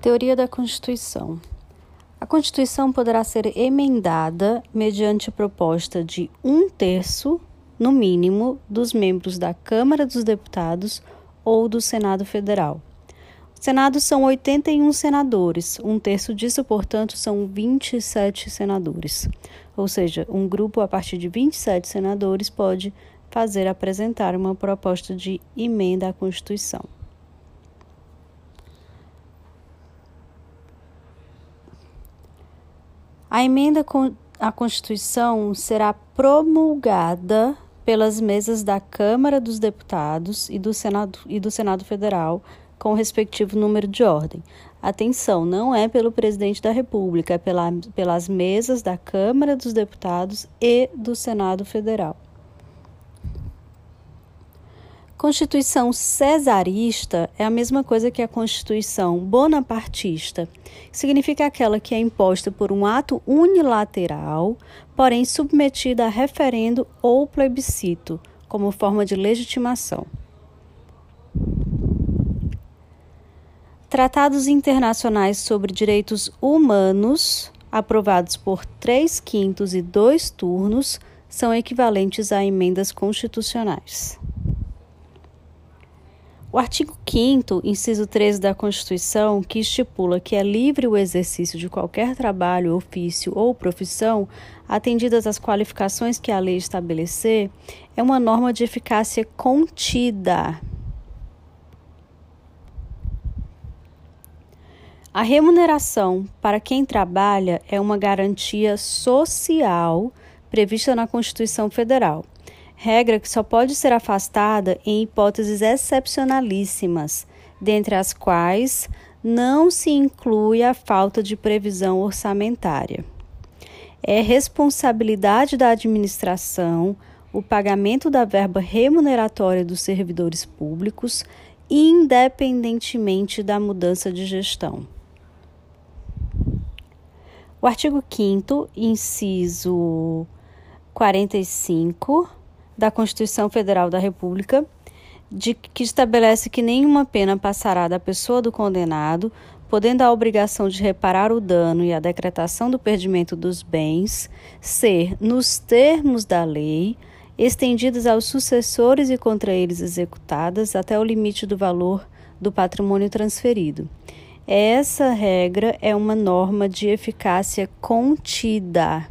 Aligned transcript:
Teoria 0.00 0.34
da 0.34 0.48
Constituição. 0.48 1.38
A 2.18 2.24
Constituição 2.24 2.90
poderá 2.90 3.22
ser 3.22 3.54
emendada 3.54 4.62
mediante 4.72 5.30
proposta 5.30 6.02
de 6.02 6.30
um 6.42 6.70
terço, 6.70 7.38
no 7.78 7.92
mínimo, 7.92 8.58
dos 8.66 8.94
membros 8.94 9.36
da 9.36 9.52
Câmara 9.52 10.06
dos 10.06 10.24
Deputados 10.24 11.02
ou 11.44 11.68
do 11.68 11.82
Senado 11.82 12.24
Federal. 12.24 12.80
O 13.54 13.62
Senado 13.62 14.00
são 14.00 14.22
81 14.24 14.90
senadores, 14.94 15.78
um 15.84 15.98
terço 15.98 16.34
disso, 16.34 16.64
portanto, 16.64 17.14
são 17.14 17.46
27 17.46 18.48
senadores. 18.48 19.28
Ou 19.76 19.86
seja, 19.86 20.26
um 20.30 20.48
grupo 20.48 20.80
a 20.80 20.88
partir 20.88 21.18
de 21.18 21.28
27 21.28 21.86
senadores 21.86 22.48
pode 22.48 22.90
fazer 23.30 23.66
apresentar 23.66 24.34
uma 24.34 24.54
proposta 24.54 25.14
de 25.14 25.38
emenda 25.54 26.08
à 26.08 26.12
Constituição. 26.14 26.80
A 33.30 33.44
emenda 33.44 33.86
à 34.40 34.50
Constituição 34.50 35.54
será 35.54 35.92
promulgada 35.92 37.56
pelas 37.84 38.20
mesas 38.20 38.64
da 38.64 38.80
Câmara 38.80 39.40
dos 39.40 39.60
Deputados 39.60 40.50
e 40.50 40.58
do 40.58 40.74
Senado, 40.74 41.20
e 41.26 41.38
do 41.38 41.48
Senado 41.48 41.84
Federal, 41.84 42.42
com 42.76 42.90
o 42.90 42.96
respectivo 42.96 43.56
número 43.56 43.86
de 43.86 44.02
ordem. 44.02 44.42
Atenção, 44.82 45.44
não 45.44 45.72
é 45.72 45.86
pelo 45.86 46.10
presidente 46.10 46.60
da 46.60 46.72
República, 46.72 47.34
é 47.34 47.38
pela, 47.38 47.70
pelas 47.94 48.28
mesas 48.28 48.82
da 48.82 48.96
Câmara 48.96 49.54
dos 49.54 49.72
Deputados 49.72 50.48
e 50.60 50.90
do 50.92 51.14
Senado 51.14 51.64
Federal. 51.64 52.16
Constituição 55.20 55.92
cesarista 55.92 57.28
é 57.38 57.44
a 57.44 57.50
mesma 57.50 57.84
coisa 57.84 58.10
que 58.10 58.22
a 58.22 58.26
Constituição 58.26 59.18
bonapartista. 59.18 60.48
Significa 60.90 61.44
aquela 61.44 61.78
que 61.78 61.94
é 61.94 61.98
imposta 61.98 62.50
por 62.50 62.72
um 62.72 62.86
ato 62.86 63.20
unilateral, 63.26 64.56
porém 64.96 65.26
submetida 65.26 66.06
a 66.06 66.08
referendo 66.08 66.86
ou 67.02 67.26
plebiscito, 67.26 68.18
como 68.48 68.70
forma 68.70 69.04
de 69.04 69.14
legitimação. 69.14 70.06
Tratados 73.90 74.48
internacionais 74.48 75.36
sobre 75.36 75.70
direitos 75.70 76.32
humanos, 76.40 77.52
aprovados 77.70 78.38
por 78.38 78.64
três 78.64 79.20
quintos 79.20 79.74
e 79.74 79.82
dois 79.82 80.30
turnos, 80.30 80.98
são 81.28 81.52
equivalentes 81.52 82.32
a 82.32 82.42
emendas 82.42 82.90
constitucionais. 82.90 84.18
O 86.52 86.58
artigo 86.58 86.98
5, 87.08 87.60
inciso 87.62 88.08
13 88.08 88.40
da 88.40 88.52
Constituição, 88.52 89.40
que 89.40 89.60
estipula 89.60 90.18
que 90.18 90.34
é 90.34 90.42
livre 90.42 90.88
o 90.88 90.96
exercício 90.96 91.56
de 91.56 91.68
qualquer 91.68 92.16
trabalho, 92.16 92.74
ofício 92.74 93.32
ou 93.36 93.54
profissão, 93.54 94.28
atendidas 94.68 95.28
as 95.28 95.38
qualificações 95.38 96.18
que 96.18 96.32
a 96.32 96.40
lei 96.40 96.56
estabelecer, 96.56 97.48
é 97.96 98.02
uma 98.02 98.18
norma 98.18 98.52
de 98.52 98.64
eficácia 98.64 99.24
contida. 99.36 100.60
A 105.14 105.22
remuneração 105.22 106.26
para 106.40 106.58
quem 106.58 106.84
trabalha 106.84 107.62
é 107.68 107.80
uma 107.80 107.96
garantia 107.96 108.76
social 108.76 110.12
prevista 110.50 110.96
na 110.96 111.06
Constituição 111.06 111.70
Federal 111.70 112.24
regra 112.82 113.20
que 113.20 113.28
só 113.28 113.42
pode 113.42 113.74
ser 113.74 113.92
afastada 113.92 114.80
em 114.86 115.02
hipóteses 115.02 115.60
excepcionalíssimas, 115.60 117.26
dentre 117.60 117.94
as 117.94 118.14
quais 118.14 118.88
não 119.22 119.70
se 119.70 119.90
inclui 119.90 120.62
a 120.62 120.72
falta 120.72 121.22
de 121.22 121.36
previsão 121.36 122.00
orçamentária. 122.00 123.04
É 124.02 124.22
responsabilidade 124.22 125.58
da 125.58 125.68
administração 125.68 126.96
o 127.34 127.42
pagamento 127.42 128.08
da 128.08 128.24
verba 128.24 128.60
remuneratória 128.60 129.62
dos 129.62 129.82
servidores 129.82 130.46
públicos, 130.46 131.22
independentemente 131.68 133.42
da 133.42 133.60
mudança 133.60 134.10
de 134.10 134.24
gestão. 134.24 134.88
O 137.60 137.66
artigo 137.66 138.02
5, 138.10 138.70
inciso 138.74 140.26
45 140.94 142.39
da 142.80 142.90
Constituição 142.90 143.50
Federal 143.50 143.90
da 143.90 143.98
República, 143.98 144.64
de 145.30 145.52
que 145.52 145.82
estabelece 145.82 146.48
que 146.48 146.62
nenhuma 146.62 147.04
pena 147.04 147.36
passará 147.36 147.86
da 147.86 148.00
pessoa 148.00 148.40
do 148.40 148.50
condenado, 148.50 149.30
podendo 149.68 150.00
a 150.00 150.10
obrigação 150.10 150.66
de 150.66 150.82
reparar 150.82 151.30
o 151.30 151.40
dano 151.40 151.84
e 151.84 151.92
a 151.92 152.00
decretação 152.00 152.70
do 152.70 152.78
perdimento 152.78 153.36
dos 153.36 153.62
bens 153.62 154.30
ser, 154.62 155.14
nos 155.20 155.58
termos 155.58 156.24
da 156.24 156.42
lei, 156.42 156.96
estendidas 157.36 158.06
aos 158.06 158.24
sucessores 158.24 159.10
e 159.10 159.18
contra 159.18 159.52
eles 159.52 159.82
executadas 159.82 160.74
até 160.74 160.98
o 160.98 161.04
limite 161.04 161.44
do 161.44 161.58
valor 161.58 162.08
do 162.40 162.50
patrimônio 162.50 163.10
transferido. 163.10 163.86
Essa 164.46 165.10
regra 165.10 165.76
é 165.82 165.94
uma 165.94 166.14
norma 166.14 166.66
de 166.66 166.88
eficácia 166.88 167.68
contida. 167.78 169.06